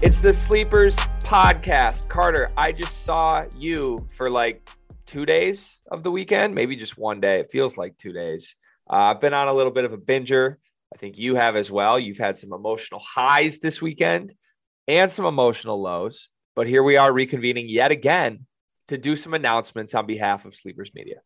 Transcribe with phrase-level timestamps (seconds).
[0.00, 2.08] It's the Sleepers podcast.
[2.08, 4.70] Carter, I just saw you for like
[5.06, 7.40] two days of the weekend, maybe just one day.
[7.40, 8.54] It feels like two days.
[8.88, 10.54] Uh, I've been on a little bit of a binger.
[10.94, 11.98] I think you have as well.
[11.98, 14.34] You've had some emotional highs this weekend
[14.86, 16.30] and some emotional lows.
[16.54, 18.46] But here we are reconvening yet again
[18.86, 21.16] to do some announcements on behalf of Sleepers Media.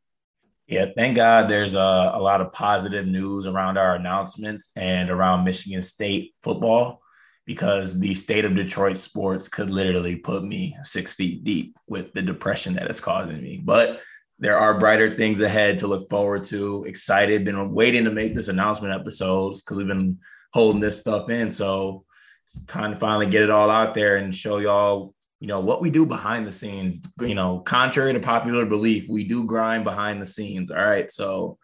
[0.66, 5.44] Yeah, thank God there's a, a lot of positive news around our announcements and around
[5.44, 7.01] Michigan State football
[7.44, 12.22] because the state of Detroit sports could literally put me six feet deep with the
[12.22, 13.60] depression that it's causing me.
[13.62, 14.00] But
[14.38, 16.84] there are brighter things ahead to look forward to.
[16.84, 20.18] Excited, been waiting to make this announcement episodes because we've been
[20.52, 21.50] holding this stuff in.
[21.50, 22.04] So
[22.44, 25.80] it's time to finally get it all out there and show y'all, you know, what
[25.80, 27.00] we do behind the scenes.
[27.20, 30.70] You know, contrary to popular belief, we do grind behind the scenes.
[30.70, 31.10] All right.
[31.10, 31.58] So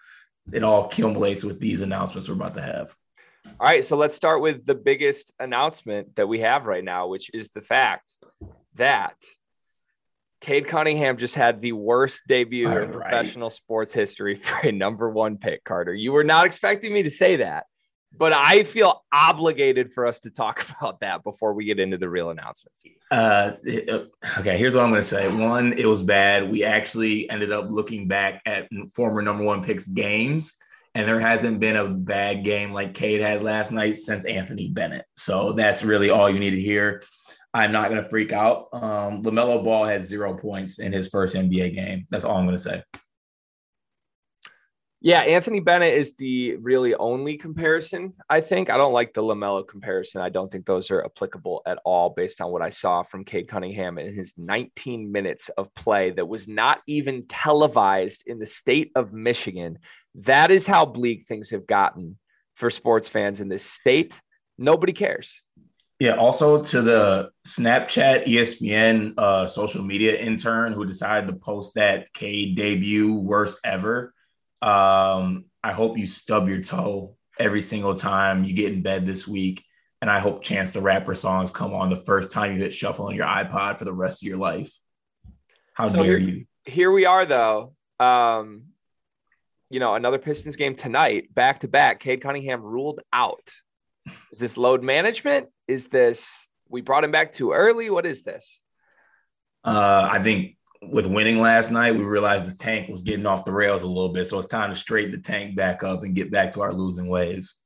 [0.53, 2.95] it all accumulates with these announcements we're about to have.
[3.47, 7.31] All right, so let's start with the biggest announcement that we have right now, which
[7.34, 8.11] is the fact
[8.77, 9.14] that
[10.41, 13.11] Cade Cunningham just had the worst debut All in right.
[13.11, 15.95] professional sports history for a number one pick, Carter.
[15.95, 17.67] You were not expecting me to say that,
[18.17, 22.08] but I feel obligated for us to talk about that before we get into the
[22.08, 22.84] real announcements.
[23.11, 23.52] Uh,
[24.39, 25.28] okay, here's what I'm going to say.
[25.28, 26.50] One, it was bad.
[26.50, 30.56] We actually ended up looking back at former number one picks games
[30.99, 35.07] and there hasn't been a bad game like Cade had last night since Anthony Bennett.
[35.17, 37.05] So that's really all you need to hear.
[37.55, 38.67] I'm not going to freak out.
[38.73, 42.09] Um, LaMelo Ball has zero points in his first NBA game.
[42.11, 42.83] That's all I'm going to say.
[45.01, 48.15] Yeah, Anthony Bennett is the really only comparison.
[48.29, 50.23] I think I don't like the Lamelo comparison.
[50.23, 53.47] I don't think those are applicable at all based on what I saw from Cade
[53.47, 58.91] Cunningham in his 19 minutes of play that was not even televised in the state
[58.97, 59.79] of Michigan.
[60.14, 62.19] That is how bleak things have gotten
[62.55, 64.20] for sports fans in this state.
[64.56, 65.42] Nobody cares.
[66.01, 66.14] Yeah.
[66.14, 72.57] Also, to the Snapchat ESPN uh, social media intern who decided to post that Cade
[72.57, 74.14] debut worst ever.
[74.63, 79.27] Um, I hope you stub your toe every single time you get in bed this
[79.27, 79.64] week.
[80.01, 83.07] And I hope Chance the Rapper songs come on the first time you hit shuffle
[83.07, 84.73] on your iPod for the rest of your life.
[85.75, 86.46] How so dare you?
[86.64, 87.75] Here we are, though.
[87.98, 88.64] Um,
[89.70, 92.01] you know, another Pistons game tonight, back to back.
[92.01, 93.51] Cade Cunningham ruled out.
[94.33, 95.48] Is this load management?
[95.67, 97.90] Is this we brought him back too early?
[97.90, 98.61] What is this?
[99.64, 103.52] Uh, I think with winning last night, we realized the tank was getting off the
[103.52, 104.27] rails a little bit.
[104.27, 107.08] So it's time to straighten the tank back up and get back to our losing
[107.08, 107.57] ways.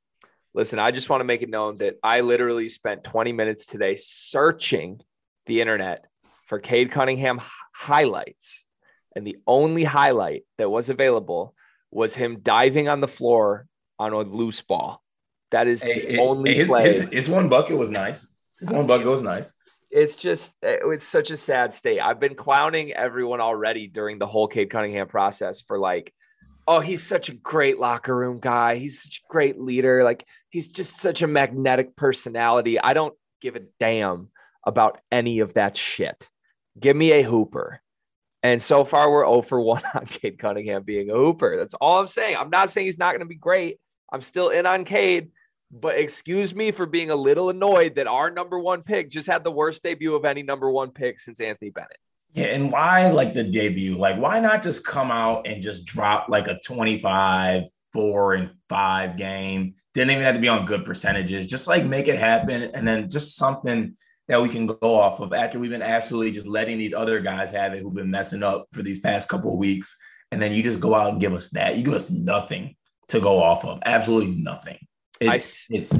[0.53, 3.95] Listen, I just want to make it known that I literally spent 20 minutes today
[3.95, 4.99] searching
[5.45, 6.05] the internet
[6.45, 7.41] for Cade Cunningham
[7.73, 8.63] highlights.
[9.15, 11.55] And the only highlight that was available
[11.93, 13.67] was him diving on the floor
[13.99, 15.01] on a loose ball.
[15.51, 16.83] That is the only his, play.
[16.83, 18.27] His, his, one bucket was nice.
[18.59, 19.53] His one bucket was nice.
[19.91, 21.99] It's just it's such a sad state.
[21.99, 26.11] I've been clowning everyone already during the whole Cade Cunningham process for like,
[26.67, 28.77] oh, he's such a great locker room guy.
[28.77, 30.03] He's such a great leader.
[30.03, 32.79] Like he's just such a magnetic personality.
[32.79, 34.31] I don't give a damn
[34.65, 36.27] about any of that shit.
[36.79, 37.82] Give me a hooper.
[38.43, 41.55] And so far, we're 0 for 1 on Cade Cunningham being a hooper.
[41.57, 42.35] That's all I'm saying.
[42.37, 43.79] I'm not saying he's not going to be great.
[44.11, 45.29] I'm still in on Cade,
[45.71, 49.43] but excuse me for being a little annoyed that our number one pick just had
[49.43, 51.97] the worst debut of any number one pick since Anthony Bennett.
[52.33, 53.97] Yeah, and why like the debut?
[53.97, 59.17] Like, why not just come out and just drop like a 25, four, and five
[59.17, 59.75] game?
[59.93, 61.45] Didn't even have to be on good percentages.
[61.45, 63.95] Just like make it happen, and then just something
[64.27, 67.51] that we can go off of after we've been absolutely just letting these other guys
[67.51, 69.97] have it who've been messing up for these past couple of weeks.
[70.31, 71.77] And then you just go out and give us that.
[71.77, 72.75] You give us nothing
[73.09, 73.79] to go off of.
[73.85, 74.79] Absolutely nothing.
[75.19, 75.93] It's, I, it's,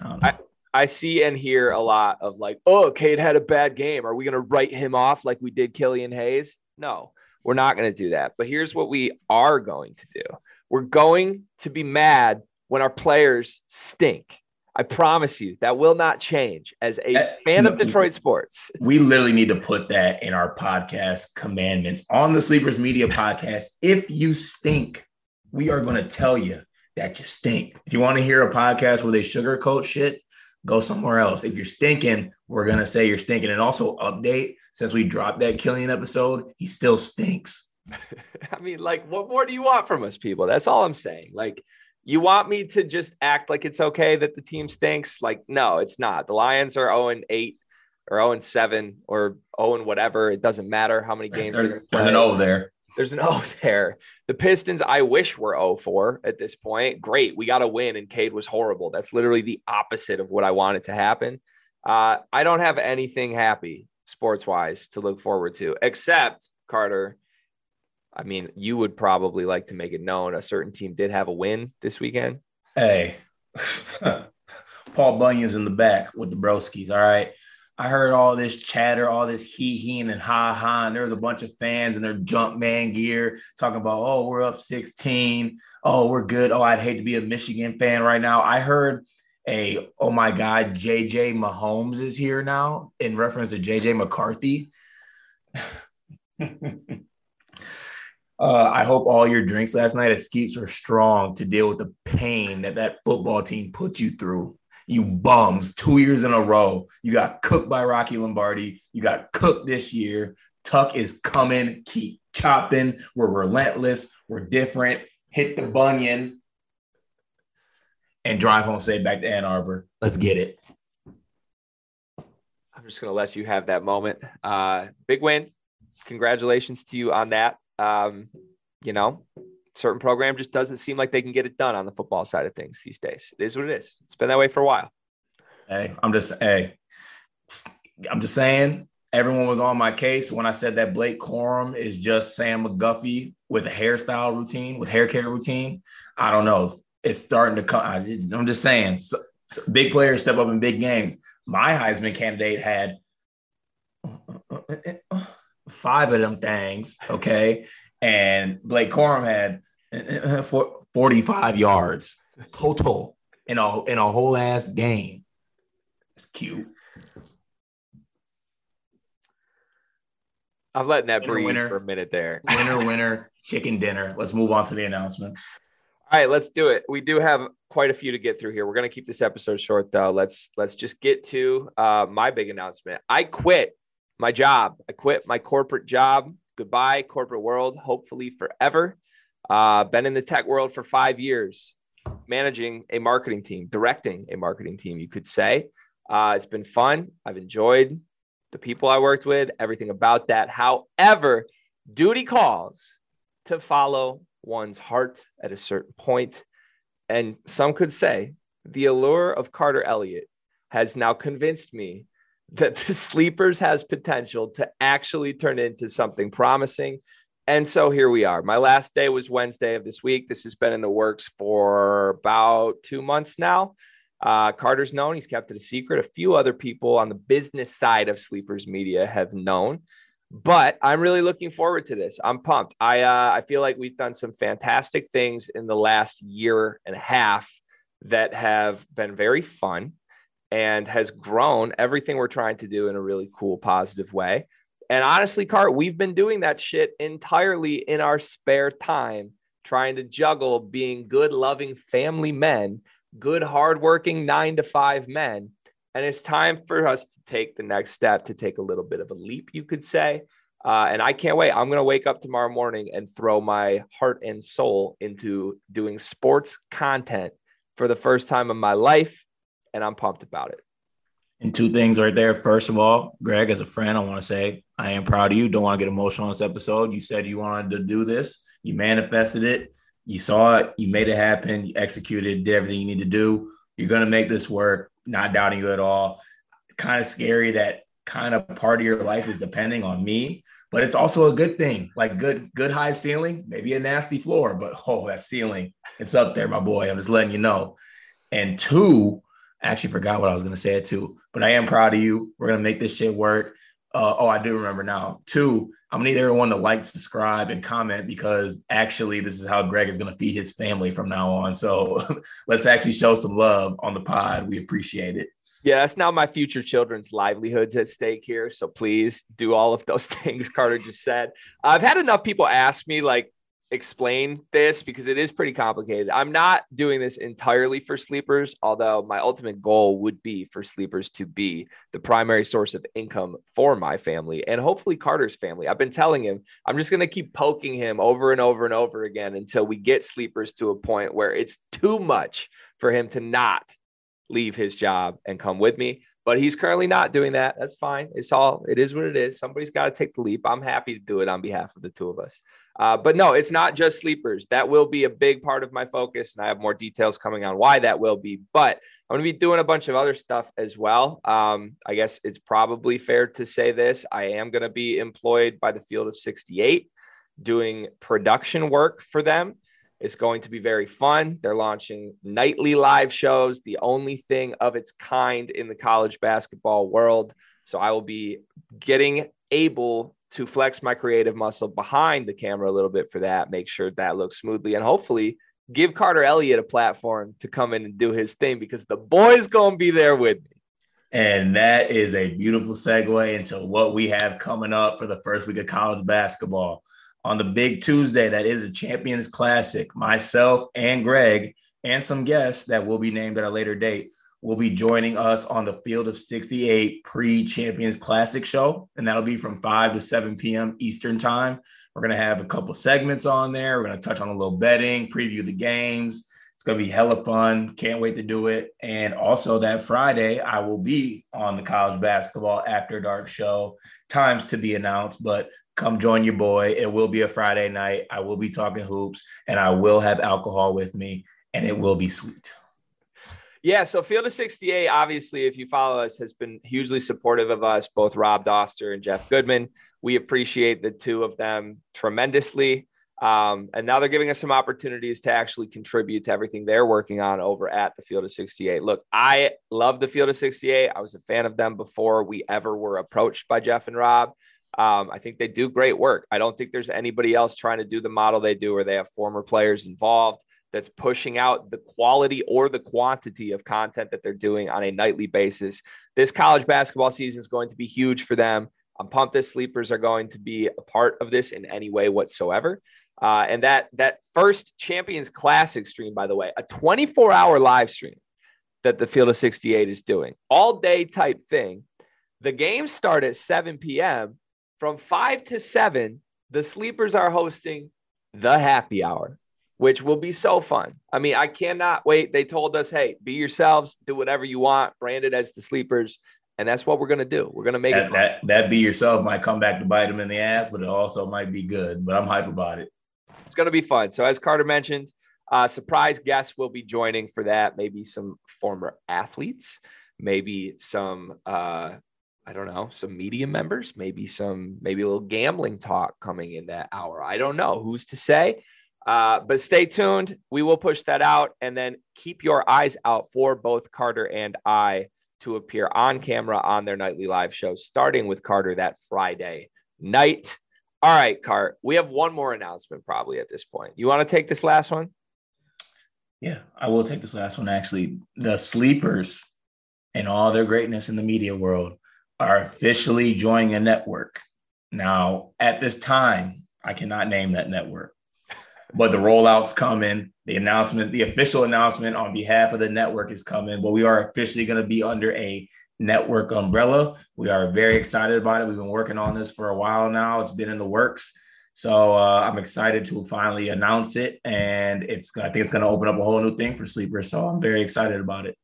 [0.00, 0.38] I, I,
[0.72, 4.06] I see and hear a lot of like, oh, Cade had a bad game.
[4.06, 6.56] Are we going to write him off like we did Killian Hayes?
[6.78, 7.12] No,
[7.42, 8.34] we're not going to do that.
[8.38, 10.22] But here's what we are going to do
[10.68, 14.38] we're going to be mad when our players stink.
[14.78, 18.70] I promise you that will not change as a that, fan no, of Detroit sports.
[18.80, 23.64] We literally need to put that in our podcast commandments on the Sleepers Media podcast.
[23.80, 25.02] If you stink,
[25.50, 26.60] we are going to tell you
[26.94, 27.80] that you stink.
[27.86, 30.20] If you want to hear a podcast where they sugarcoat shit,
[30.66, 31.42] go somewhere else.
[31.42, 33.50] If you're stinking, we're going to say you're stinking.
[33.50, 37.70] And also update since we dropped that Killian episode, he still stinks.
[38.52, 40.46] I mean, like, what more do you want from us, people?
[40.46, 41.30] That's all I'm saying.
[41.32, 41.64] Like,
[42.08, 45.20] you want me to just act like it's okay that the team stinks?
[45.20, 46.28] Like, no, it's not.
[46.28, 47.58] The Lions are 0 and 8
[48.08, 50.30] or 0 and 7 or 0 and whatever.
[50.30, 51.56] It doesn't matter how many games.
[51.56, 52.70] There, there's an O there.
[52.96, 53.98] There's an O there.
[54.28, 57.00] The Pistons, I wish were 0 4 at this point.
[57.00, 57.36] Great.
[57.36, 58.90] We got a win, and Cade was horrible.
[58.90, 61.40] That's literally the opposite of what I wanted to happen.
[61.84, 67.16] Uh, I don't have anything happy sports wise to look forward to, except Carter.
[68.16, 71.28] I mean, you would probably like to make it known a certain team did have
[71.28, 72.38] a win this weekend.
[72.74, 73.16] Hey,
[74.94, 76.90] Paul Bunyan's in the back with the broskies.
[76.90, 77.32] All right.
[77.78, 80.86] I heard all this chatter, all this hee heeing and ha ha.
[80.86, 84.26] And there was a bunch of fans in their jump man gear talking about, oh,
[84.26, 85.58] we're up 16.
[85.84, 86.52] Oh, we're good.
[86.52, 88.40] Oh, I'd hate to be a Michigan fan right now.
[88.40, 89.04] I heard
[89.46, 94.70] a, oh my God, JJ Mahomes is here now in reference to JJ McCarthy.
[98.38, 101.78] Uh, I hope all your drinks last night at Skeets were strong to deal with
[101.78, 104.58] the pain that that football team put you through.
[104.86, 106.86] You bums, two years in a row.
[107.02, 108.82] You got cooked by Rocky Lombardi.
[108.92, 110.36] You got cooked this year.
[110.64, 111.82] Tuck is coming.
[111.86, 112.98] Keep chopping.
[113.14, 114.08] We're relentless.
[114.28, 115.02] We're different.
[115.30, 116.40] Hit the bunion
[118.24, 119.86] and drive home safe back to Ann Arbor.
[120.00, 120.58] Let's get it.
[122.18, 124.18] I'm just going to let you have that moment.
[124.44, 125.50] Uh, big win.
[126.04, 127.58] Congratulations to you on that.
[127.78, 128.28] Um,
[128.84, 129.26] you know,
[129.74, 132.46] certain program just doesn't seem like they can get it done on the football side
[132.46, 133.34] of things these days.
[133.38, 133.94] It is what it is.
[134.04, 134.90] It's been that way for a while.
[135.68, 136.78] Hey, I'm just hey,
[138.10, 141.96] I'm just saying everyone was on my case when I said that Blake Corum is
[141.96, 145.82] just Sam McGuffie with a hairstyle routine, with hair care routine.
[146.16, 146.80] I don't know.
[147.02, 147.82] It's starting to come.
[147.82, 151.16] I, am just saying, so, so big players step up in big games.
[151.46, 152.96] My Heisman candidate had
[154.04, 154.60] uh, uh,
[155.10, 155.24] uh,
[155.68, 157.66] five of them things, okay?
[158.00, 159.62] And Blake Corum had
[160.94, 162.22] 45 yards
[162.52, 163.16] total
[163.46, 165.24] in a in a whole ass game.
[166.16, 166.68] It's cute.
[170.74, 172.42] I'm letting that winner, breathe winner, for a minute there.
[172.48, 174.14] winner, winner, chicken dinner.
[174.18, 175.46] Let's move on to the announcements.
[176.12, 176.84] All right, let's do it.
[176.88, 178.66] We do have quite a few to get through here.
[178.66, 180.10] We're going to keep this episode short, though.
[180.10, 183.00] Let's let's just get to uh, my big announcement.
[183.08, 183.76] I quit
[184.18, 184.76] my job.
[184.88, 186.34] I quit my corporate job.
[186.56, 187.76] Goodbye, corporate world.
[187.76, 188.96] Hopefully forever.
[189.48, 191.76] Uh, been in the tech world for five years,
[192.26, 195.66] managing a marketing team, directing a marketing team, you could say.
[196.08, 197.08] Uh, it's been fun.
[197.24, 198.00] I've enjoyed
[198.52, 200.48] the people I worked with, everything about that.
[200.48, 201.46] However,
[201.92, 202.98] duty calls
[203.46, 206.42] to follow one's heart at a certain point.
[207.08, 208.32] And some could say
[208.64, 210.28] the allure of Carter Elliott
[210.70, 212.06] has now convinced me
[212.52, 217.00] that the sleepers has potential to actually turn into something promising.
[217.48, 218.42] And so here we are.
[218.42, 220.28] My last day was Wednesday of this week.
[220.28, 223.74] This has been in the works for about two months now.
[224.20, 226.04] Uh, Carter's known, he's kept it a secret.
[226.04, 229.82] A few other people on the business side of Sleepers Media have known,
[230.30, 232.18] but I'm really looking forward to this.
[232.24, 232.74] I'm pumped.
[232.80, 236.96] I, uh, I feel like we've done some fantastic things in the last year and
[236.96, 237.48] a half
[238.06, 239.92] that have been very fun
[240.56, 244.46] and has grown everything we're trying to do in a really cool, positive way.
[244.88, 249.32] And honestly, Cart, we've been doing that shit entirely in our spare time,
[249.64, 252.80] trying to juggle being good, loving family men,
[253.18, 255.50] good, hardworking nine to five men.
[255.94, 259.00] And it's time for us to take the next step, to take a little bit
[259.00, 260.22] of a leap, you could say.
[260.64, 261.50] Uh, and I can't wait.
[261.50, 265.98] I'm going to wake up tomorrow morning and throw my heart and soul into doing
[265.98, 267.34] sports content
[267.76, 269.25] for the first time in my life
[269.76, 270.60] and I'm pumped about it.
[271.40, 272.32] And two things right there.
[272.32, 275.38] First of all, Greg, as a friend, I want to say I am proud of
[275.38, 275.50] you.
[275.50, 276.94] Don't want to get emotional on this episode.
[276.94, 279.74] You said you wanted to do this, you manifested it,
[280.06, 283.52] you saw it, you made it happen, you executed, did everything you need to do.
[283.76, 286.22] You're going to make this work, not doubting you at all.
[286.78, 290.84] Kind of scary that kind of part of your life is depending on me, but
[290.84, 291.90] it's also a good thing.
[291.96, 296.34] Like good, good high ceiling, maybe a nasty floor, but oh, that ceiling, it's up
[296.34, 296.88] there, my boy.
[296.88, 297.76] I'm just letting you know.
[298.32, 299.22] And two,
[299.66, 301.94] I actually forgot what I was going to say it too, but I am proud
[301.94, 302.34] of you.
[302.38, 303.54] We're going to make this shit work.
[303.94, 305.22] Uh, oh, I do remember now.
[305.24, 309.62] Two, I'm gonna need everyone to like, subscribe, and comment because actually, this is how
[309.62, 311.54] Greg is gonna feed his family from now on.
[311.54, 312.02] So
[312.48, 314.48] let's actually show some love on the pod.
[314.48, 315.28] We appreciate it.
[315.62, 318.50] Yeah, that's now my future children's livelihoods at stake here.
[318.50, 321.30] So please do all of those things Carter just said.
[321.64, 323.32] I've had enough people ask me, like,
[323.70, 326.08] explain this because it is pretty complicated.
[326.08, 331.10] I'm not doing this entirely for sleepers, although my ultimate goal would be for sleepers
[331.10, 335.66] to be the primary source of income for my family and hopefully Carter's family.
[335.66, 338.74] I've been telling him I'm just going to keep poking him over and over and
[338.74, 343.08] over again until we get sleepers to a point where it's too much for him
[343.08, 343.64] to not
[344.28, 346.02] leave his job and come with me.
[346.26, 347.54] But he's currently not doing that.
[347.56, 348.08] That's fine.
[348.12, 349.38] It's all, it is what it is.
[349.38, 350.40] Somebody's got to take the leap.
[350.44, 352.42] I'm happy to do it on behalf of the two of us.
[352.78, 354.44] Uh, but no, it's not just sleepers.
[354.46, 356.34] That will be a big part of my focus.
[356.34, 358.40] And I have more details coming on why that will be.
[358.52, 361.20] But I'm going to be doing a bunch of other stuff as well.
[361.24, 364.04] Um, I guess it's probably fair to say this.
[364.10, 366.90] I am going to be employed by the field of 68
[367.40, 369.54] doing production work for them.
[370.00, 371.38] It's going to be very fun.
[371.40, 376.88] They're launching nightly live shows, the only thing of its kind in the college basketball
[376.88, 377.32] world.
[377.64, 378.38] So I will be
[378.78, 383.50] getting able to flex my creative muscle behind the camera a little bit for that,
[383.50, 385.38] make sure that looks smoothly, and hopefully
[385.72, 389.46] give Carter Elliott a platform to come in and do his thing because the boy's
[389.46, 390.50] going to be there with me.
[391.12, 395.46] And that is a beautiful segue into what we have coming up for the first
[395.46, 396.82] week of college basketball
[397.26, 399.92] on the big Tuesday that is the Champions Classic.
[399.96, 404.54] Myself and Greg and some guests that will be named at a later date will
[404.54, 408.88] be joining us on the Field of 68 pre Champions Classic show.
[408.96, 410.76] And that'll be from 5 to 7 p.m.
[410.78, 411.58] Eastern Time.
[411.96, 413.78] We're going to have a couple segments on there.
[413.78, 416.28] We're going to touch on a little betting, preview the games.
[416.54, 417.74] It's going to be hella fun.
[417.74, 418.70] Can't wait to do it.
[418.80, 423.78] And also that Friday, I will be on the college basketball after dark show.
[424.08, 426.74] Times to be announced, but come join your boy.
[426.76, 428.06] It will be a Friday night.
[428.10, 431.96] I will be talking hoops and I will have alcohol with me and it will
[431.96, 432.52] be sweet.
[433.62, 437.64] Yeah, so Field of 68, obviously, if you follow us, has been hugely supportive of
[437.64, 439.68] us, both Rob Dauster and Jeff Goodman.
[440.02, 442.86] We appreciate the two of them tremendously.
[443.20, 447.20] Um, and now they're giving us some opportunities to actually contribute to everything they're working
[447.20, 448.82] on over at the Field of 68.
[448.82, 450.90] Look, I love the Field of 68.
[450.94, 454.32] I was a fan of them before we ever were approached by Jeff and Rob.
[454.78, 456.26] Um, I think they do great work.
[456.30, 458.94] I don't think there's anybody else trying to do the model they do where they
[458.94, 460.42] have former players involved
[460.72, 464.90] that's pushing out the quality or the quantity of content that they're doing on a
[464.90, 465.80] nightly basis.
[466.14, 468.68] This college basketball season is going to be huge for them.
[469.00, 472.10] I'm pumped that sleepers are going to be a part of this in any way
[472.10, 472.80] whatsoever.
[473.20, 477.88] Uh, and that that first Champions Classic stream, by the way, a 24 hour live
[477.88, 478.20] stream
[478.84, 481.84] that the Field of 68 is doing, all day type thing.
[482.42, 484.36] The games start at 7 p.m
[484.78, 487.90] from five to seven, the sleepers are hosting
[488.34, 489.38] the happy hour,
[489.78, 490.94] which will be so fun.
[491.12, 492.32] I mean, I cannot wait.
[492.32, 496.18] They told us, hey, be yourselves, do whatever you want, branded as the sleepers.
[496.58, 497.50] And that's what we're gonna do.
[497.52, 498.18] We're gonna make that, it fun.
[498.18, 500.88] that that be yourself might come back to bite them in the ass, but it
[500.88, 502.04] also might be good.
[502.04, 502.88] But I'm hype about it.
[503.44, 504.10] It's gonna be fun.
[504.10, 505.12] So as Carter mentioned,
[505.52, 507.76] uh, surprise guests will be joining for that.
[507.76, 509.78] Maybe some former athletes,
[510.18, 511.96] maybe some uh,
[512.46, 516.66] I don't know, some media members, maybe some, maybe a little gambling talk coming in
[516.66, 517.22] that hour.
[517.22, 518.62] I don't know who's to say.
[519.06, 520.36] Uh, but stay tuned.
[520.50, 524.56] We will push that out and then keep your eyes out for both Carter and
[524.64, 525.06] I
[525.40, 530.58] to appear on camera on their nightly live show, starting with Carter that Friday night.
[531.02, 533.92] All right, Cart, we have one more announcement probably at this point.
[533.96, 535.10] You want to take this last one?
[536.40, 537.68] Yeah, I will take this last one.
[537.68, 539.44] Actually, the sleepers
[540.14, 541.98] and all their greatness in the media world
[542.38, 544.40] are officially joining a network.
[544.92, 548.14] Now, at this time, I cannot name that network,
[548.94, 550.32] but the rollout's coming.
[550.44, 554.28] The announcement, the official announcement on behalf of the network is coming, but we are
[554.28, 557.16] officially going to be under a network umbrella.
[557.36, 558.68] We are very excited about it.
[558.68, 561.32] We've been working on this for a while now, it's been in the works.
[561.74, 565.90] So uh, I'm excited to finally announce it, and it's I think it's going to
[565.90, 567.30] open up a whole new thing for sleepers.
[567.30, 568.56] So I'm very excited about it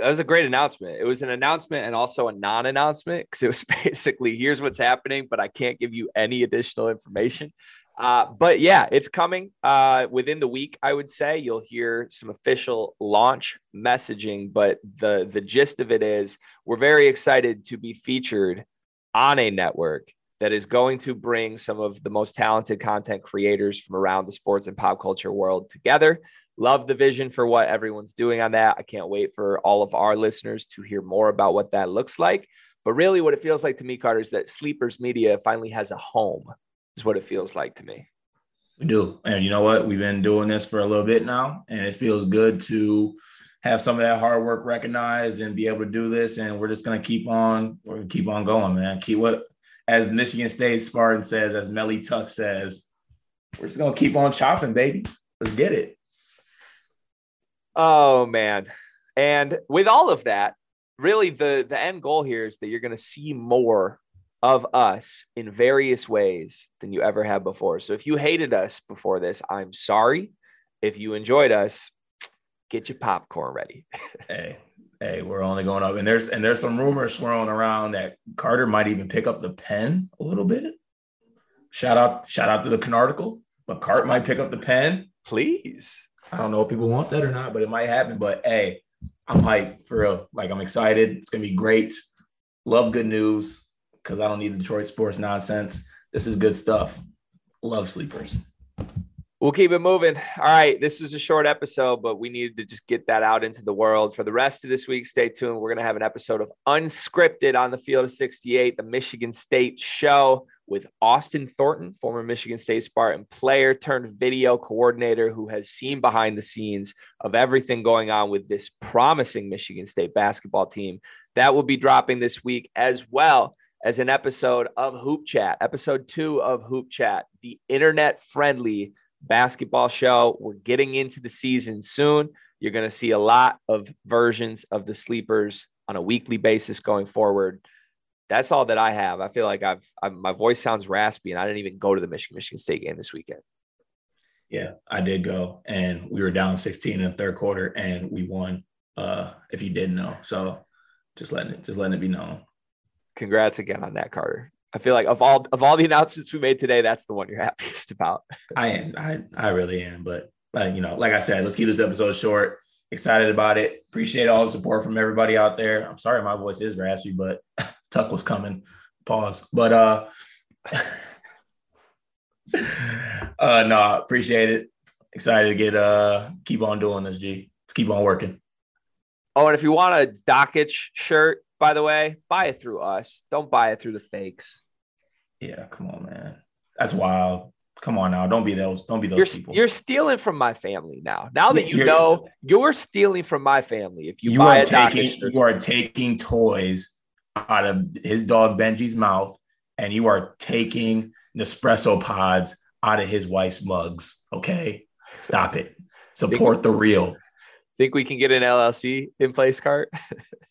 [0.00, 0.98] that was a great announcement.
[0.98, 5.26] It was an announcement and also a non-announcement because it was basically here's what's happening,
[5.30, 7.52] but I can't give you any additional information.
[7.98, 10.78] Uh, but yeah, it's coming uh, within the week.
[10.82, 16.02] I would say you'll hear some official launch messaging, but the the gist of it
[16.02, 18.64] is we're very excited to be featured
[19.12, 23.78] on a network that is going to bring some of the most talented content creators
[23.78, 26.20] from around the sports and pop culture world together.
[26.60, 28.76] Love the vision for what everyone's doing on that.
[28.78, 32.18] I can't wait for all of our listeners to hear more about what that looks
[32.18, 32.46] like.
[32.84, 35.90] But really, what it feels like to me, Carter, is that Sleepers Media finally has
[35.90, 36.44] a home,
[36.98, 38.06] is what it feels like to me.
[38.78, 39.20] We do.
[39.24, 39.86] And you know what?
[39.86, 43.14] We've been doing this for a little bit now, and it feels good to
[43.62, 46.36] have some of that hard work recognized and be able to do this.
[46.36, 49.00] And we're just gonna keep on, we're gonna keep on going, man.
[49.00, 49.44] Keep what
[49.88, 52.86] as Michigan State Spartan says, as Melly Tuck says,
[53.58, 55.06] we're just gonna keep on chopping, baby.
[55.40, 55.96] Let's get it.
[57.76, 58.66] Oh man.
[59.16, 60.54] And with all of that,
[60.98, 63.98] really the the end goal here is that you're going to see more
[64.42, 67.78] of us in various ways than you ever have before.
[67.78, 70.32] So if you hated us before this, I'm sorry.
[70.80, 71.90] If you enjoyed us,
[72.70, 73.84] get your popcorn ready.
[74.28, 74.56] hey,
[75.02, 78.66] Hey, we're only going up, and there's and there's some rumors swirling around that Carter
[78.66, 80.74] might even pick up the pen a little bit.
[81.70, 85.08] Shout out, shout out to the Canarticle, but Cart might pick up the pen.
[85.24, 86.06] Please.
[86.32, 88.18] I don't know if people want that or not, but it might happen.
[88.18, 88.82] But hey,
[89.26, 90.28] I'm hyped for real.
[90.32, 91.16] Like I'm excited.
[91.16, 91.94] It's gonna be great.
[92.64, 93.68] Love good news
[94.02, 95.86] because I don't need the Detroit sports nonsense.
[96.12, 97.00] This is good stuff.
[97.62, 98.38] Love sleepers.
[99.40, 100.16] We'll keep it moving.
[100.16, 100.78] All right.
[100.78, 103.72] This was a short episode, but we needed to just get that out into the
[103.72, 104.14] world.
[104.14, 105.58] For the rest of this week, stay tuned.
[105.58, 109.32] We're going to have an episode of Unscripted on the Field of 68, the Michigan
[109.32, 115.68] State show with Austin Thornton, former Michigan State Spartan player turned video coordinator who has
[115.68, 121.00] seen behind the scenes of everything going on with this promising Michigan State basketball team.
[121.34, 126.06] That will be dropping this week as well as an episode of Hoop Chat, episode
[126.06, 130.36] two of Hoop Chat, the internet friendly basketball show.
[130.38, 132.28] We're getting into the season soon.
[132.60, 136.78] You're going to see a lot of versions of the sleepers on a weekly basis
[136.78, 137.60] going forward.
[138.30, 139.20] That's all that I have.
[139.20, 142.00] I feel like I've, I've my voice sounds raspy, and I didn't even go to
[142.00, 143.40] the Michigan Michigan State game this weekend.
[144.48, 148.22] Yeah, I did go, and we were down 16 in the third quarter, and we
[148.22, 148.62] won.
[148.96, 150.64] Uh, if you didn't know, so
[151.16, 152.42] just letting it just letting it be known.
[153.16, 154.52] Congrats again on that, Carter.
[154.72, 157.28] I feel like of all of all the announcements we made today, that's the one
[157.28, 158.22] you're happiest about.
[158.56, 158.94] I am.
[158.96, 160.04] I I really am.
[160.04, 162.58] But uh, you know, like I said, let's keep this episode short.
[162.92, 163.84] Excited about it.
[163.88, 165.88] Appreciate all the support from everybody out there.
[165.88, 167.40] I'm sorry my voice is raspy, but
[167.90, 168.62] Tuck was coming.
[169.04, 169.48] Pause.
[169.52, 170.06] But uh
[173.38, 174.70] uh no, appreciate it.
[175.12, 177.50] Excited to get uh keep on doing this, G.
[177.64, 178.40] Let's keep on working.
[179.36, 183.22] Oh, and if you want a Dakich shirt, by the way, buy it through us.
[183.30, 184.62] Don't buy it through the fakes.
[185.40, 186.36] Yeah, come on, man.
[186.78, 187.52] That's wild.
[187.80, 188.26] Come on now.
[188.26, 188.84] Don't be those.
[188.84, 189.54] Don't be those you're, people.
[189.54, 191.30] You're stealing from my family now.
[191.32, 194.08] Now that you you're, know you're stealing from my family.
[194.08, 196.99] If you, you buy are taking, you are taking toys
[197.48, 199.36] out of his dog Benji's mouth,
[199.78, 204.24] and you are taking Nespresso pods out of his wife's mugs.
[204.32, 204.86] Okay,
[205.22, 205.76] stop it.
[206.14, 207.16] Support think, the real.
[207.78, 209.90] Think we can get an LLC in place, Cart?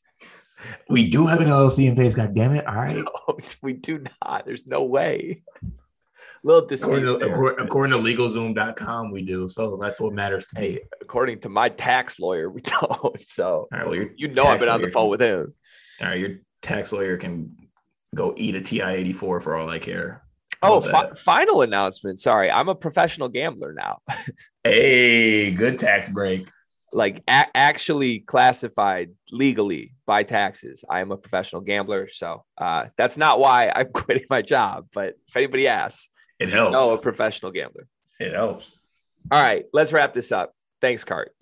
[0.90, 2.16] we do have an LLC in place.
[2.16, 2.66] God damn it!
[2.66, 2.96] All right,
[3.28, 4.46] no, we do not.
[4.46, 5.44] There's no way.
[6.44, 9.48] little according to, according, according to LegalZoom.com, we do.
[9.48, 10.80] So that's what matters to hey, me.
[11.02, 13.28] According to my tax lawyer, we don't.
[13.28, 15.54] So right, well, you know I've been on the phone with him.
[16.02, 17.56] All right, your tax lawyer can
[18.16, 20.24] go eat a TI eighty four for all I care.
[20.62, 22.20] Oh, fi- final announcement.
[22.20, 24.00] Sorry, I'm a professional gambler now.
[24.64, 26.50] hey, good tax break
[26.92, 30.84] like a- actually classified legally by taxes.
[30.90, 34.88] I am a professional gambler, so uh, that's not why I'm quitting my job.
[34.94, 36.72] But if anybody asks, it helps.
[36.72, 37.88] No, a professional gambler.
[38.20, 38.72] It helps.
[39.32, 40.54] All right, let's wrap this up.
[40.82, 41.36] Thanks, Cart.